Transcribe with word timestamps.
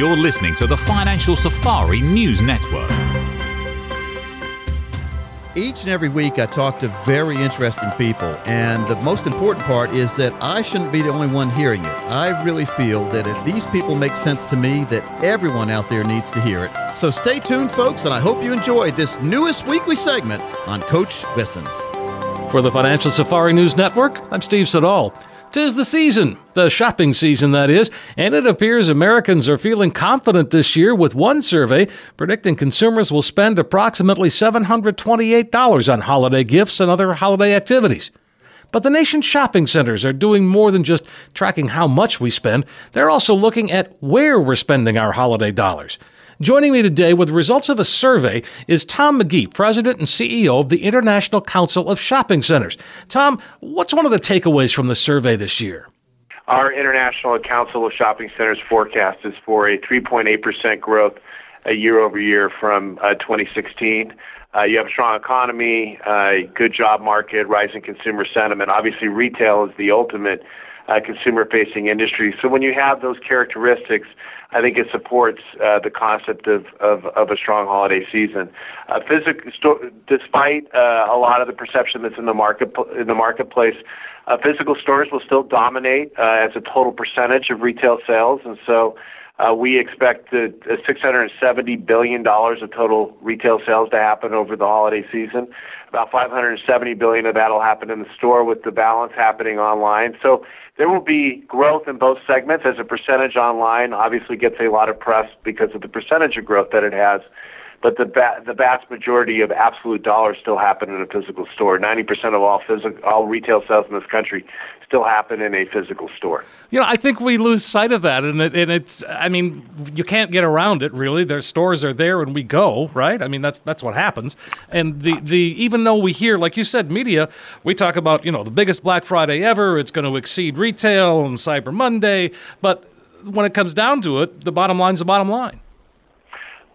You're 0.00 0.16
listening 0.16 0.54
to 0.54 0.66
the 0.66 0.78
Financial 0.78 1.36
Safari 1.36 2.00
News 2.00 2.40
Network. 2.40 2.90
Each 5.54 5.82
and 5.82 5.90
every 5.90 6.08
week, 6.08 6.38
I 6.38 6.46
talk 6.46 6.78
to 6.78 6.88
very 7.04 7.36
interesting 7.36 7.90
people, 7.98 8.34
and 8.46 8.88
the 8.88 8.96
most 9.02 9.26
important 9.26 9.66
part 9.66 9.90
is 9.90 10.16
that 10.16 10.32
I 10.42 10.62
shouldn't 10.62 10.90
be 10.90 11.02
the 11.02 11.10
only 11.10 11.26
one 11.26 11.50
hearing 11.50 11.84
it. 11.84 11.94
I 12.08 12.42
really 12.44 12.64
feel 12.64 13.04
that 13.10 13.26
if 13.26 13.44
these 13.44 13.66
people 13.66 13.94
make 13.94 14.16
sense 14.16 14.46
to 14.46 14.56
me, 14.56 14.84
that 14.84 15.04
everyone 15.22 15.68
out 15.68 15.90
there 15.90 16.02
needs 16.02 16.30
to 16.30 16.40
hear 16.40 16.64
it. 16.64 16.94
So 16.94 17.10
stay 17.10 17.38
tuned, 17.38 17.70
folks, 17.70 18.06
and 18.06 18.14
I 18.14 18.20
hope 18.20 18.42
you 18.42 18.54
enjoyed 18.54 18.96
this 18.96 19.20
newest 19.20 19.66
weekly 19.66 19.96
segment 19.96 20.42
on 20.66 20.80
Coach 20.80 21.24
Listens. 21.36 21.68
For 22.50 22.62
the 22.62 22.70
Financial 22.72 23.10
Safari 23.10 23.52
News 23.52 23.76
Network, 23.76 24.32
I'm 24.32 24.40
Steve 24.40 24.66
Siddall. 24.66 25.12
Tis 25.52 25.74
the 25.74 25.84
season, 25.84 26.38
the 26.54 26.70
shopping 26.70 27.12
season, 27.12 27.50
that 27.50 27.70
is, 27.70 27.90
and 28.16 28.36
it 28.36 28.46
appears 28.46 28.88
Americans 28.88 29.48
are 29.48 29.58
feeling 29.58 29.90
confident 29.90 30.50
this 30.50 30.76
year 30.76 30.94
with 30.94 31.16
one 31.16 31.42
survey 31.42 31.88
predicting 32.16 32.54
consumers 32.54 33.10
will 33.10 33.20
spend 33.20 33.58
approximately 33.58 34.28
$728 34.28 35.92
on 35.92 36.00
holiday 36.02 36.44
gifts 36.44 36.78
and 36.78 36.88
other 36.88 37.14
holiday 37.14 37.52
activities. 37.52 38.12
But 38.70 38.84
the 38.84 38.90
nation's 38.90 39.24
shopping 39.24 39.66
centers 39.66 40.04
are 40.04 40.12
doing 40.12 40.46
more 40.46 40.70
than 40.70 40.84
just 40.84 41.02
tracking 41.34 41.68
how 41.68 41.88
much 41.88 42.20
we 42.20 42.30
spend, 42.30 42.64
they're 42.92 43.10
also 43.10 43.34
looking 43.34 43.72
at 43.72 44.00
where 44.00 44.38
we're 44.38 44.54
spending 44.54 44.98
our 44.98 45.10
holiday 45.10 45.50
dollars. 45.50 45.98
Joining 46.42 46.72
me 46.72 46.80
today 46.80 47.12
with 47.12 47.28
the 47.28 47.34
results 47.34 47.68
of 47.68 47.78
a 47.78 47.84
survey 47.84 48.42
is 48.66 48.82
Tom 48.86 49.20
McGee, 49.20 49.52
President 49.52 49.98
and 49.98 50.08
CEO 50.08 50.58
of 50.58 50.70
the 50.70 50.84
International 50.84 51.42
Council 51.42 51.90
of 51.90 52.00
Shopping 52.00 52.42
Centers. 52.42 52.78
Tom, 53.08 53.38
what's 53.60 53.92
one 53.92 54.06
of 54.06 54.10
the 54.10 54.18
takeaways 54.18 54.74
from 54.74 54.86
the 54.86 54.94
survey 54.94 55.36
this 55.36 55.60
year? 55.60 55.86
Our 56.46 56.72
International 56.72 57.38
Council 57.38 57.86
of 57.86 57.92
Shopping 57.92 58.30
Centers 58.38 58.58
forecast 58.70 59.18
is 59.24 59.34
for 59.44 59.68
a 59.68 59.76
3.8% 59.80 60.80
growth 60.80 61.12
a 61.66 61.74
year 61.74 62.00
over 62.00 62.18
year 62.18 62.50
from 62.58 62.98
uh, 63.02 63.12
2016. 63.16 64.14
Uh, 64.54 64.62
you 64.62 64.78
have 64.78 64.86
a 64.86 64.90
strong 64.90 65.20
economy, 65.20 65.98
uh, 66.06 66.48
good 66.54 66.72
job 66.72 67.02
market, 67.02 67.48
rising 67.48 67.82
consumer 67.82 68.24
sentiment. 68.24 68.70
Obviously, 68.70 69.08
retail 69.08 69.66
is 69.66 69.76
the 69.76 69.90
ultimate 69.90 70.42
uh, 70.90 71.00
consumer 71.04 71.46
facing 71.50 71.86
industry. 71.86 72.34
So 72.42 72.48
when 72.48 72.62
you 72.62 72.74
have 72.74 73.00
those 73.00 73.16
characteristics, 73.26 74.08
I 74.52 74.60
think 74.60 74.76
it 74.76 74.88
supports 74.90 75.40
uh, 75.64 75.78
the 75.78 75.90
concept 75.90 76.48
of, 76.48 76.66
of, 76.80 77.06
of, 77.06 77.30
a 77.30 77.36
strong 77.36 77.66
holiday 77.66 78.04
season. 78.10 78.50
Uh, 78.88 78.98
physic- 79.06 79.54
sto- 79.56 79.78
despite 80.08 80.66
uh, 80.74 81.06
a 81.08 81.16
lot 81.16 81.40
of 81.40 81.46
the 81.46 81.52
perception 81.52 82.02
that's 82.02 82.18
in 82.18 82.26
the 82.26 82.34
market 82.34 82.74
in 82.98 83.06
the 83.06 83.14
marketplace, 83.14 83.76
uh, 84.26 84.36
physical 84.42 84.74
stores 84.74 85.08
will 85.12 85.22
still 85.24 85.44
dominate 85.44 86.12
uh, 86.18 86.44
as 86.44 86.50
a 86.56 86.60
total 86.60 86.92
percentage 86.92 87.50
of 87.50 87.60
retail 87.60 87.98
sales, 88.06 88.40
and 88.44 88.58
so. 88.66 88.96
Uh, 89.40 89.54
we 89.54 89.80
expect 89.80 90.30
the 90.30 90.52
$670 90.86 91.86
billion 91.86 92.26
of 92.26 92.70
total 92.76 93.16
retail 93.22 93.58
sales 93.64 93.88
to 93.90 93.96
happen 93.96 94.34
over 94.34 94.54
the 94.54 94.66
holiday 94.66 95.02
season. 95.10 95.48
About 95.88 96.10
570 96.12 96.94
billion 96.94 97.24
of 97.24 97.34
that 97.34 97.48
will 97.48 97.62
happen 97.62 97.90
in 97.90 98.00
the 98.00 98.08
store, 98.16 98.44
with 98.44 98.62
the 98.64 98.70
balance 98.70 99.12
happening 99.16 99.58
online. 99.58 100.14
So 100.22 100.44
there 100.76 100.90
will 100.90 101.00
be 101.00 101.42
growth 101.48 101.88
in 101.88 101.96
both 101.96 102.18
segments 102.26 102.66
as 102.66 102.74
a 102.78 102.84
percentage 102.84 103.36
online 103.36 103.92
obviously 103.92 104.36
gets 104.36 104.56
a 104.60 104.68
lot 104.68 104.88
of 104.88 105.00
press 105.00 105.30
because 105.42 105.70
of 105.74 105.80
the 105.80 105.88
percentage 105.88 106.36
of 106.36 106.44
growth 106.44 106.68
that 106.72 106.84
it 106.84 106.92
has 106.92 107.22
but 107.82 107.96
the 107.96 108.04
ba- 108.04 108.42
the 108.44 108.52
vast 108.52 108.90
majority 108.90 109.40
of 109.40 109.50
absolute 109.50 110.02
dollars 110.02 110.36
still 110.40 110.58
happen 110.58 110.90
in 110.90 111.00
a 111.00 111.06
physical 111.06 111.46
store. 111.46 111.78
Ninety 111.78 112.02
percent 112.02 112.34
of 112.34 112.42
all 112.42 112.60
physical 112.66 113.02
all 113.04 113.26
retail 113.26 113.62
sales 113.66 113.86
in 113.88 113.94
this 113.94 114.06
country 114.10 114.44
still 114.90 115.04
happen 115.04 115.40
in 115.40 115.54
a 115.54 115.64
physical 115.66 116.10
store. 116.16 116.44
You 116.70 116.80
know, 116.80 116.86
I 116.86 116.96
think 116.96 117.20
we 117.20 117.38
lose 117.38 117.64
sight 117.64 117.92
of 117.92 118.02
that, 118.02 118.24
and 118.24 118.40
it, 118.42 118.56
and 118.56 118.70
it's. 118.70 119.04
I 119.08 119.28
mean, 119.28 119.66
you 119.94 120.04
can't 120.04 120.30
get 120.30 120.44
around 120.44 120.82
it. 120.82 120.92
Really, 120.92 121.24
their 121.24 121.40
stores 121.40 121.84
are 121.84 121.94
there, 121.94 122.20
and 122.22 122.34
we 122.34 122.42
go 122.42 122.90
right. 122.92 123.22
I 123.22 123.28
mean, 123.28 123.40
that's 123.40 123.60
that's 123.64 123.82
what 123.82 123.94
happens. 123.94 124.36
And 124.68 125.00
the 125.00 125.18
the 125.20 125.38
even 125.38 125.84
though 125.84 125.96
we 125.96 126.12
hear, 126.12 126.36
like 126.36 126.56
you 126.56 126.64
said, 126.64 126.90
media, 126.90 127.28
we 127.64 127.74
talk 127.74 127.96
about 127.96 128.24
you 128.24 128.32
know 128.32 128.44
the 128.44 128.50
biggest 128.50 128.82
Black 128.82 129.04
Friday 129.04 129.42
ever. 129.42 129.78
It's 129.78 129.90
going 129.90 130.10
to 130.10 130.16
exceed 130.16 130.58
retail 130.58 131.24
and 131.24 131.38
Cyber 131.38 131.72
Monday, 131.72 132.32
but 132.60 132.84
when 133.24 133.46
it 133.46 133.54
comes 133.54 133.74
down 133.74 134.00
to 134.02 134.22
it, 134.22 134.44
the 134.44 134.52
bottom 134.52 134.78
line's 134.78 134.98
the 134.98 135.04
bottom 135.04 135.28
line. 135.28 135.60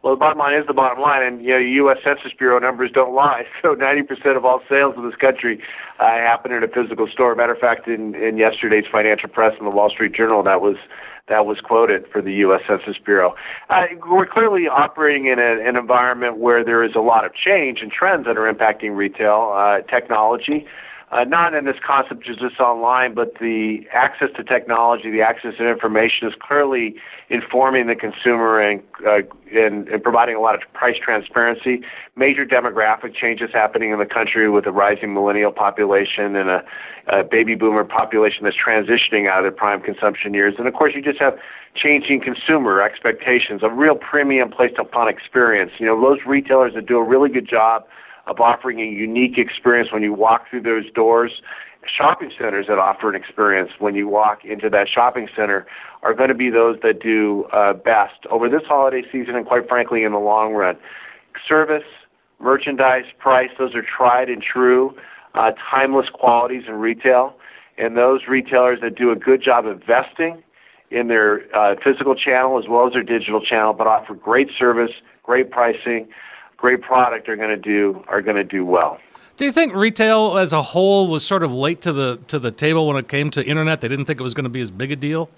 Well, 0.05 0.13
the 0.13 0.19
bottom 0.19 0.37
line 0.37 0.53
is 0.55 0.67
the 0.67 0.73
bottom 0.73 1.01
line, 1.01 1.23
and 1.23 1.43
you 1.43 1.49
know, 1.49 1.57
U.S. 1.57 1.97
Census 2.03 2.31
Bureau 2.37 2.59
numbers 2.59 2.91
don't 2.93 3.15
lie. 3.15 3.45
So, 3.63 3.73
90% 3.73 4.37
of 4.37 4.45
all 4.45 4.61
sales 4.69 4.93
in 4.95 5.03
this 5.03 5.15
country 5.15 5.59
uh, 5.99 6.05
happen 6.05 6.51
in 6.51 6.63
a 6.63 6.67
physical 6.67 7.07
store. 7.07 7.33
Matter 7.33 7.53
of 7.53 7.59
fact, 7.59 7.87
in, 7.87 8.13
in 8.13 8.37
yesterday's 8.37 8.83
financial 8.91 9.27
press 9.27 9.53
in 9.57 9.65
the 9.65 9.71
Wall 9.71 9.89
Street 9.89 10.13
Journal, 10.13 10.43
that 10.43 10.61
was 10.61 10.75
that 11.27 11.47
was 11.47 11.59
quoted 11.61 12.05
for 12.11 12.21
the 12.21 12.31
U.S. 12.45 12.61
Census 12.67 13.01
Bureau. 13.03 13.33
Uh, 13.71 13.85
we're 14.07 14.27
clearly 14.27 14.67
operating 14.67 15.25
in 15.25 15.39
a, 15.39 15.67
an 15.67 15.75
environment 15.75 16.37
where 16.37 16.63
there 16.63 16.83
is 16.83 16.91
a 16.93 16.99
lot 16.99 17.25
of 17.25 17.33
change 17.33 17.79
and 17.81 17.91
trends 17.91 18.27
that 18.27 18.37
are 18.37 18.53
impacting 18.53 18.95
retail, 18.95 19.51
uh, 19.55 19.81
technology 19.89 20.67
uh, 21.15 21.23
not 21.23 21.53
in 21.53 21.65
this 21.65 21.77
concept 21.85 22.27
of 22.27 22.39
just 22.39 22.59
online, 22.59 23.13
but 23.13 23.35
the 23.39 23.79
access 23.93 24.27
to 24.35 24.43
technology, 24.43 25.09
the 25.09 25.21
access 25.21 25.55
to 25.57 25.69
information 25.69 26.27
is 26.27 26.33
clearly 26.39 26.95
informing 27.29 27.87
the 27.87 27.95
consumer 27.95 28.59
and, 28.59 28.81
uh, 29.07 29.19
and, 29.53 29.87
and 29.87 30.03
providing 30.03 30.35
a 30.35 30.41
lot 30.41 30.55
of 30.55 30.61
price 30.73 30.97
transparency. 31.01 31.81
Major 32.17 32.45
demographic 32.45 33.15
changes 33.15 33.49
happening 33.53 33.91
in 33.91 33.99
the 33.99 34.05
country 34.05 34.49
with 34.49 34.65
a 34.65 34.71
rising 34.71 35.13
millennial 35.13 35.51
population 35.51 36.35
and 36.35 36.49
a, 36.49 36.63
a 37.07 37.23
baby 37.23 37.55
boomer 37.55 37.85
population 37.85 38.43
that's 38.43 38.57
transitioning 38.57 39.29
out 39.29 39.39
of 39.39 39.43
their 39.45 39.51
prime 39.51 39.81
consumption 39.81 40.33
years. 40.33 40.55
And 40.57 40.67
of 40.67 40.73
course, 40.73 40.93
you 40.95 41.01
just 41.01 41.19
have 41.19 41.37
changing 41.81 42.21
consumer 42.21 42.81
expectations, 42.81 43.61
a 43.63 43.69
real 43.69 43.95
premium 43.95 44.51
placed 44.51 44.77
upon 44.77 45.07
experience. 45.07 45.71
You 45.79 45.85
know, 45.85 45.99
those 45.99 46.19
retailers 46.25 46.73
that 46.73 46.87
do 46.87 46.97
a 46.97 47.03
really 47.03 47.29
good 47.29 47.47
job 47.47 47.85
of 48.27 48.39
offering 48.39 48.79
a 48.79 48.85
unique 48.85 49.37
experience 49.37 49.91
when 49.91 50.01
you 50.01 50.13
walk 50.13 50.49
through 50.49 50.61
those 50.61 50.91
doors. 50.93 51.31
Shopping 51.85 52.31
centers 52.39 52.65
that 52.67 52.79
offer 52.79 53.09
an 53.09 53.15
experience 53.15 53.69
when 53.77 53.93
you 53.93 54.07
walk 54.07 54.43
into 54.43 54.69
that 54.71 54.87
shopping 54.89 55.27
center 55.35 55.67
are 56.01 56.15
going 56.15 56.29
to 56.29 56.35
be 56.35 56.49
those 56.49 56.77
that 56.81 56.99
do 56.99 57.45
uh, 57.53 57.73
best 57.73 58.25
over 58.31 58.49
this 58.49 58.63
holiday 58.67 59.03
season 59.11 59.35
and, 59.35 59.45
quite 59.45 59.67
frankly, 59.67 60.03
in 60.03 60.11
the 60.11 60.17
long 60.17 60.53
run. 60.53 60.77
Service, 61.47 61.83
merchandise, 62.39 63.05
price, 63.19 63.49
those 63.59 63.75
are 63.75 63.83
tried 63.83 64.29
and 64.29 64.41
true, 64.41 64.95
uh, 65.35 65.51
timeless 65.69 66.07
qualities 66.11 66.63
in 66.67 66.73
retail. 66.75 67.35
And 67.77 67.95
those 67.95 68.21
retailers 68.27 68.79
that 68.81 68.95
do 68.95 69.11
a 69.11 69.15
good 69.15 69.43
job 69.43 69.65
investing 69.65 70.41
in 70.91 71.07
their 71.07 71.43
uh, 71.55 71.75
physical 71.83 72.15
channel 72.15 72.57
as 72.57 72.65
well 72.69 72.87
as 72.87 72.93
their 72.93 73.03
digital 73.03 73.41
channel, 73.41 73.73
but 73.73 73.85
offer 73.85 74.15
great 74.15 74.49
service, 74.57 74.91
great 75.23 75.51
pricing, 75.51 76.07
great 76.57 76.81
product 76.81 77.29
are 77.29 77.35
going 77.35 77.49
to 77.49 77.57
do 77.57 78.03
are 78.07 78.21
going 78.21 78.37
to 78.37 78.43
do 78.43 78.65
well. 78.65 78.99
Do 79.37 79.45
you 79.45 79.51
think 79.51 79.73
retail 79.73 80.37
as 80.37 80.53
a 80.53 80.61
whole 80.61 81.09
was 81.09 81.25
sort 81.25 81.43
of 81.43 81.51
late 81.51 81.81
to 81.81 81.91
the 81.91 82.19
to 82.27 82.39
the 82.39 82.51
table 82.51 82.87
when 82.87 82.97
it 82.97 83.07
came 83.07 83.29
to 83.31 83.43
internet? 83.43 83.81
They 83.81 83.89
didn't 83.89 84.05
think 84.05 84.19
it 84.19 84.23
was 84.23 84.33
going 84.33 84.45
to 84.45 84.49
be 84.49 84.61
as 84.61 84.71
big 84.71 84.91
a 84.91 84.95
deal. 84.95 85.29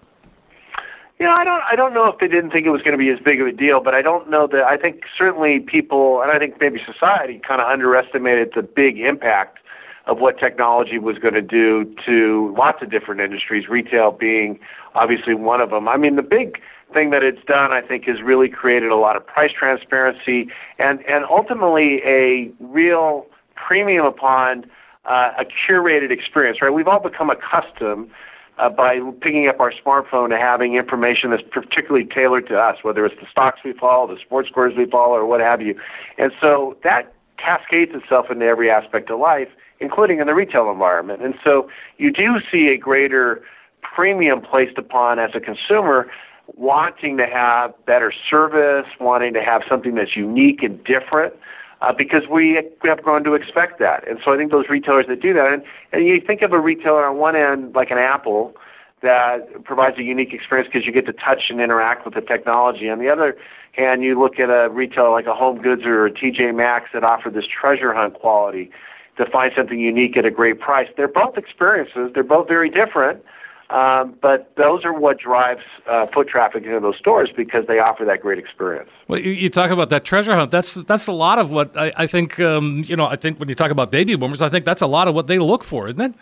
Know, 1.20 1.32
I 1.32 1.44
don't 1.44 1.64
I 1.72 1.76
don't 1.76 1.96
know 1.96 2.06
if 2.06 2.20
they 2.20 2.28
didn't 2.28 2.52
think 2.52 2.68
it 2.68 2.70
was 2.70 2.84
going 2.84 2.92
to 2.92 2.98
be 2.98 3.10
as 3.10 3.20
big 3.20 3.42
of 3.42 3.48
a 3.48 3.52
deal, 3.52 3.82
but 3.82 3.96
I 3.96 4.04
don't 4.04 4.30
know 4.30 4.46
that 4.48 4.64
I 4.64 4.78
think 4.78 5.02
certainly 5.18 5.60
people 5.60 6.22
and 6.22 6.32
I 6.32 6.38
think 6.38 6.62
maybe 6.62 6.80
society 6.86 7.42
kind 7.46 7.60
of 7.60 7.68
underestimated 7.68 8.52
the 8.56 8.62
big 8.62 9.00
impact 9.00 9.58
of 10.06 10.20
what 10.20 10.38
technology 10.40 11.00
was 11.00 11.18
going 11.18 11.34
to 11.34 11.42
do 11.42 11.92
to 12.06 12.54
lots 12.58 12.84
of 12.84 12.92
different 12.92 13.20
industries, 13.20 13.68
retail 13.68 14.12
being 14.12 14.60
obviously 14.94 15.34
one 15.34 15.60
of 15.60 15.72
them. 15.72 15.88
I 15.88 15.98
mean, 15.98 16.16
the 16.16 16.22
big 16.22 16.62
thing 16.94 17.10
that 17.12 17.24
it's 17.24 17.44
done, 17.46 17.72
I 17.72 17.82
think, 17.82 18.06
has 18.06 18.22
really 18.22 18.50
created 18.50 18.92
a 18.92 18.96
lot 18.96 19.16
of 19.16 19.26
price 19.26 19.52
transparency 19.52 20.50
and, 20.80 21.06
and 21.06 21.26
ultimately 21.30 22.02
a 22.06 22.52
real 22.60 23.26
premium 23.56 24.06
upon 24.06 24.66
uh, 25.06 25.32
a 25.40 25.46
curated 25.46 26.12
experience, 26.12 26.62
right? 26.62 26.70
We've 26.70 26.88
all 26.88 27.00
become 27.00 27.30
accustomed 27.30 28.10
uh, 28.58 28.70
by 28.70 29.00
picking 29.22 29.48
up 29.48 29.60
our 29.60 29.72
smartphone 29.72 30.30
to 30.30 30.38
having 30.38 30.76
information 30.76 31.30
that's 31.32 31.44
particularly 31.52 32.06
tailored 32.06 32.48
to 32.48 32.58
us, 32.58 32.78
whether 32.82 33.06
it's 33.06 33.20
the 33.20 33.28
stocks 33.30 33.60
we 33.64 33.74
follow, 33.74 34.08
the 34.08 34.20
sports 34.20 34.50
scores 34.50 34.74
we 34.76 34.86
follow, 34.86 35.16
or 35.16 35.26
what 35.26 35.40
have 35.40 35.62
you. 35.62 35.80
And 36.18 36.32
so 36.42 36.78
that 36.84 37.14
cascades 37.38 37.92
itself 37.94 38.28
into 38.32 38.46
every 38.46 38.70
aspect 38.70 39.10
of 39.12 39.20
life, 39.20 39.50
including 39.80 40.20
in 40.20 40.28
the 40.28 40.34
retail 40.34 40.72
environment. 40.72 41.24
And 41.24 41.36
so 41.44 41.70
you 41.98 42.12
do 42.12 42.38
see 42.52 42.68
a 42.68 42.78
greater 42.78 43.44
premium 43.82 44.42
placed 44.42 44.78
upon 44.78 45.20
as 45.20 45.32
a 45.36 45.40
consumer 45.40 46.10
wanting 46.56 47.18
to 47.18 47.26
have 47.26 47.74
better 47.86 48.14
service, 48.30 48.88
wanting 49.00 49.34
to 49.34 49.42
have 49.42 49.62
something 49.70 49.96
that's 49.96 50.16
unique 50.16 50.64
and 50.64 50.84
different, 50.84 51.34
uh, 51.82 51.94
because 51.94 52.24
we 52.30 52.60
have 52.84 53.04
grown 53.04 53.24
to 53.24 53.34
expect 53.34 53.80
that. 53.80 54.08
And 54.08 54.20
so 54.24 54.34
I 54.34 54.38
think 54.38 54.52
those 54.52 54.66
retailers 54.70 55.06
that 55.08 55.22
do 55.22 55.34
that, 55.34 55.54
and, 55.54 55.64
and 55.92 56.08
you 56.08 56.22
think 56.26 56.42
of 56.42 56.54
a 56.54 56.60
retailer 56.60 57.06
on 57.06 57.18
one 57.18 57.36
end 57.36 57.76
like 57.76 57.92
an 57.92 57.98
Apple 57.98 58.56
that 59.02 59.64
provides 59.64 59.98
a 60.00 60.04
unique 60.04 60.34
experience 60.34 60.70
because 60.72 60.88
you 60.88 60.92
get 60.92 61.06
to 61.06 61.14
touch 61.14 61.44
and 61.50 61.62
interact 61.62 62.04
with 62.04 62.16
the 62.16 62.22
technology. 62.22 62.90
On 62.90 62.98
the 62.98 63.10
other 63.10 63.38
hand, 63.74 64.04
you 64.04 64.20
look 64.20 64.40
at 64.40 64.50
a 64.50 64.70
retailer 64.70 65.12
like 65.12 65.28
a 65.28 65.36
Home 65.36 65.62
Goods 65.62 65.84
or 65.86 66.08
a 66.08 66.12
TJ 66.12 66.56
Maxx 66.56 66.90
that 66.94 67.04
offer 67.04 67.30
this 67.30 67.46
treasure 67.46 67.94
hunt 67.94 68.16
quality 68.16 68.72
to 69.18 69.26
find 69.30 69.52
something 69.56 69.80
unique 69.80 70.18
at 70.18 70.26
a 70.26 70.32
great 70.32 70.60
price. 70.60 70.88
They're 70.96 71.08
both 71.08 71.38
experiences. 71.38 72.12
They're 72.14 72.24
both 72.24 72.48
very 72.48 72.70
different. 72.70 73.24
Um, 73.70 74.16
but 74.22 74.54
those 74.56 74.86
are 74.86 74.94
what 74.94 75.20
drives 75.20 75.64
uh, 75.88 76.08
foot 76.14 76.30
traffic 76.30 76.64
into 76.64 76.80
those 76.80 76.96
stores 76.98 77.30
because 77.36 77.68
they 77.68 77.80
offer 77.80 78.06
that 78.06 78.22
great 78.22 78.40
experience. 78.40 78.90
Well, 79.10 79.20
you, 79.20 79.32
you 79.32 79.50
talk 79.50 79.72
about 79.72 79.90
that 79.90 80.06
treasure 80.06 80.34
hunt. 80.36 80.52
That's 80.52 80.76
that's 80.76 81.08
a 81.08 81.12
lot 81.12 81.38
of 81.38 81.52
what 81.52 81.76
I, 81.78 81.92
I 81.98 82.08
think. 82.08 82.40
Um, 82.40 82.84
you 82.88 82.96
know, 82.96 83.06
I 83.06 83.18
think 83.18 83.40
when 83.40 83.50
you 83.50 83.56
talk 83.56 83.70
about 83.70 83.92
baby 83.92 84.16
boomers, 84.16 84.42
I 84.42 84.48
think 84.48 84.64
that's 84.64 84.82
a 84.82 84.88
lot 84.88 85.10
of 85.10 85.16
what 85.16 85.28
they 85.28 85.38
look 85.38 85.66
for, 85.66 85.90
isn't 85.90 86.00
it? 86.00 86.14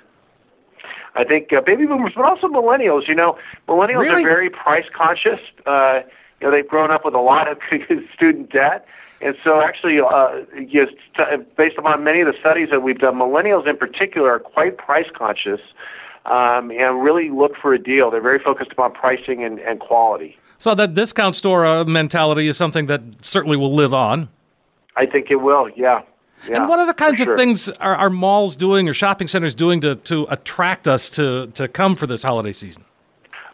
I 1.14 1.24
think 1.24 1.54
uh, 1.54 1.62
baby 1.62 1.86
boomers, 1.86 2.14
but 2.16 2.26
also 2.26 2.48
millennials. 2.48 3.08
You 3.08 3.14
know, 3.14 3.38
millennials 3.68 4.02
really? 4.02 4.24
are 4.24 4.28
very 4.28 4.50
price 4.50 4.86
conscious. 4.92 5.40
Uh, 5.68 6.02
you 6.42 6.48
know, 6.48 6.52
they've 6.52 6.68
grown 6.68 6.90
up 6.90 7.06
with 7.06 7.14
a 7.14 7.22
lot 7.22 7.48
of 7.48 7.60
student 8.16 8.52
debt. 8.52 8.88
And 9.22 9.36
so, 9.44 9.62
actually, 9.62 10.00
uh, 10.02 10.42
t- 10.56 11.44
based 11.56 11.78
upon 11.78 12.04
many 12.04 12.22
of 12.22 12.28
the 12.28 12.38
studies 12.40 12.70
that 12.72 12.82
we've 12.82 13.00
done, 13.00 13.16
millennials 13.16 13.68
in 13.68 13.78
particular 13.78 14.32
are 14.32 14.40
quite 14.40 14.78
price 14.78 15.08
conscious 15.16 15.62
um, 16.26 16.72
and 16.72 17.04
really 17.04 17.30
look 17.30 17.54
for 17.62 17.74
a 17.74 17.80
deal. 17.80 18.12
They're 18.12 18.22
very 18.22 18.40
focused 18.40 18.72
upon 18.72 18.94
pricing 18.94 19.44
and, 19.44 19.60
and 19.60 19.80
quality. 19.80 20.38
So 20.58 20.74
that 20.76 20.94
discount 20.94 21.36
store 21.36 21.66
uh, 21.66 21.84
mentality 21.86 22.48
is 22.48 22.58
something 22.58 22.88
that 22.88 23.02
certainly 23.22 23.58
will 23.58 23.74
live 23.74 23.94
on. 23.94 24.30
I 24.96 25.06
think 25.06 25.30
it 25.30 25.36
will. 25.36 25.70
Yeah. 25.76 26.02
Yeah, 26.48 26.58
and 26.58 26.70
what 26.70 26.80
other 26.80 26.94
kinds 26.94 27.18
sure. 27.18 27.34
of 27.34 27.40
things 27.40 27.70
are, 27.70 27.96
are 27.96 28.10
malls 28.10 28.56
doing 28.56 28.88
or 28.88 28.94
shopping 28.94 29.28
centers 29.28 29.56
doing 29.56 29.82
to, 29.82 29.96
to 29.96 30.28
attract 30.30 30.88
us 30.88 31.10
to, 31.12 31.48
to 31.48 31.68
come 31.68 31.96
for 31.96 32.06
this 32.06 32.22
holiday 32.22 32.52
season? 32.52 32.84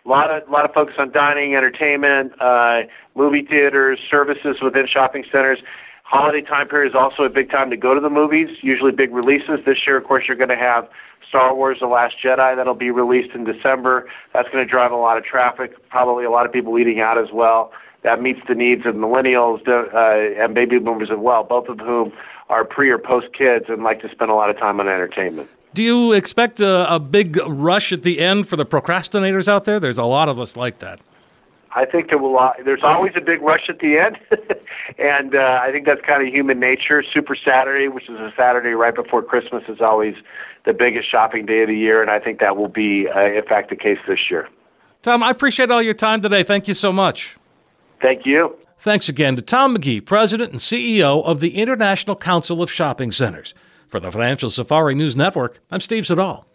A 0.05 0.09
lot 0.09 0.31
of 0.31 0.49
lot 0.49 0.65
of 0.65 0.73
focus 0.73 0.95
on 0.97 1.11
dining, 1.11 1.55
entertainment, 1.55 2.33
uh, 2.41 2.81
movie 3.15 3.43
theaters, 3.43 3.99
services 4.09 4.57
within 4.61 4.87
shopping 4.87 5.23
centers. 5.31 5.59
Holiday 6.03 6.41
time 6.41 6.67
period 6.67 6.89
is 6.89 6.95
also 6.95 7.23
a 7.23 7.29
big 7.29 7.49
time 7.49 7.69
to 7.69 7.77
go 7.77 7.93
to 7.93 8.01
the 8.01 8.09
movies. 8.09 8.49
Usually 8.61 8.91
big 8.91 9.13
releases. 9.13 9.63
This 9.63 9.77
year, 9.85 9.95
of 9.95 10.03
course, 10.03 10.25
you're 10.27 10.35
going 10.35 10.49
to 10.49 10.57
have 10.57 10.89
Star 11.31 11.55
Wars: 11.55 11.77
The 11.79 11.87
Last 11.87 12.15
Jedi 12.21 12.57
that'll 12.57 12.73
be 12.73 12.91
released 12.91 13.33
in 13.33 13.45
December. 13.45 14.09
That's 14.33 14.49
going 14.49 14.65
to 14.65 14.69
drive 14.69 14.91
a 14.91 14.97
lot 14.97 15.17
of 15.17 15.23
traffic. 15.23 15.71
Probably 15.87 16.25
a 16.25 16.29
lot 16.29 16.45
of 16.45 16.51
people 16.51 16.77
eating 16.77 16.99
out 16.99 17.17
as 17.17 17.31
well. 17.31 17.71
That 18.03 18.21
meets 18.21 18.41
the 18.49 18.55
needs 18.55 18.85
of 18.85 18.95
millennials 18.95 19.65
uh, 19.65 20.43
and 20.43 20.53
baby 20.53 20.77
boomers 20.77 21.09
as 21.09 21.17
well, 21.17 21.45
both 21.45 21.69
of 21.69 21.79
whom 21.79 22.11
are 22.49 22.65
pre 22.65 22.89
or 22.89 22.97
post 22.97 23.27
kids 23.33 23.65
and 23.69 23.81
like 23.81 24.01
to 24.01 24.11
spend 24.11 24.29
a 24.29 24.33
lot 24.33 24.49
of 24.49 24.57
time 24.57 24.81
on 24.81 24.89
entertainment. 24.89 25.49
Do 25.73 25.85
you 25.85 26.11
expect 26.11 26.59
a, 26.59 26.93
a, 26.93 26.99
big 26.99 27.37
rush 27.47 27.93
at 27.93 28.03
the 28.03 28.19
end 28.19 28.49
for 28.49 28.57
the 28.57 28.65
procrastinators 28.65 29.47
out 29.47 29.63
there? 29.63 29.79
There's 29.79 29.97
a 29.97 30.03
lot 30.03 30.27
of 30.27 30.37
us 30.37 30.57
like 30.57 30.79
that. 30.79 30.99
I 31.73 31.85
think 31.85 32.09
there 32.09 32.17
will. 32.17 32.37
Uh, 32.37 32.53
there's 32.65 32.83
always 32.83 33.13
a 33.15 33.21
big 33.21 33.41
rush 33.41 33.69
at 33.69 33.79
the 33.79 33.97
end, 33.97 34.17
and 34.97 35.35
uh, 35.35 35.59
I 35.61 35.71
think 35.71 35.85
that's 35.85 36.01
kind 36.01 36.25
of 36.25 36.33
human 36.33 36.59
nature. 36.59 37.03
Super 37.13 37.35
Saturday, 37.35 37.87
which 37.87 38.09
is 38.09 38.19
a 38.19 38.33
Saturday 38.35 38.71
right 38.71 38.93
before 38.93 39.23
Christmas, 39.23 39.63
is 39.69 39.79
always 39.79 40.15
the 40.65 40.73
biggest 40.73 41.09
shopping 41.09 41.45
day 41.45 41.61
of 41.61 41.69
the 41.69 41.77
year, 41.77 42.01
and 42.01 42.11
I 42.11 42.19
think 42.19 42.39
that 42.39 42.57
will 42.57 42.67
be, 42.67 43.07
uh, 43.07 43.19
in 43.21 43.43
fact, 43.47 43.69
the 43.69 43.75
case 43.75 43.97
this 44.07 44.19
year. 44.29 44.49
Tom, 45.01 45.23
I 45.23 45.31
appreciate 45.31 45.71
all 45.71 45.81
your 45.81 45.93
time 45.93 46.21
today. 46.21 46.43
Thank 46.43 46.67
you 46.67 46.73
so 46.73 46.91
much. 46.91 47.37
Thank 48.01 48.25
you. 48.25 48.55
Thanks 48.79 49.07
again 49.09 49.35
to 49.35 49.41
Tom 49.41 49.77
McGee, 49.77 50.05
President 50.05 50.51
and 50.51 50.59
CEO 50.59 51.23
of 51.23 51.39
the 51.39 51.55
International 51.55 52.15
Council 52.15 52.61
of 52.61 52.71
Shopping 52.71 53.11
Centers. 53.11 53.53
For 53.87 53.99
the 53.99 54.11
Financial 54.11 54.49
Safari 54.49 54.95
News 54.95 55.15
Network, 55.15 55.59
I'm 55.69 55.81
Steve 55.81 56.07
Siddall. 56.07 56.45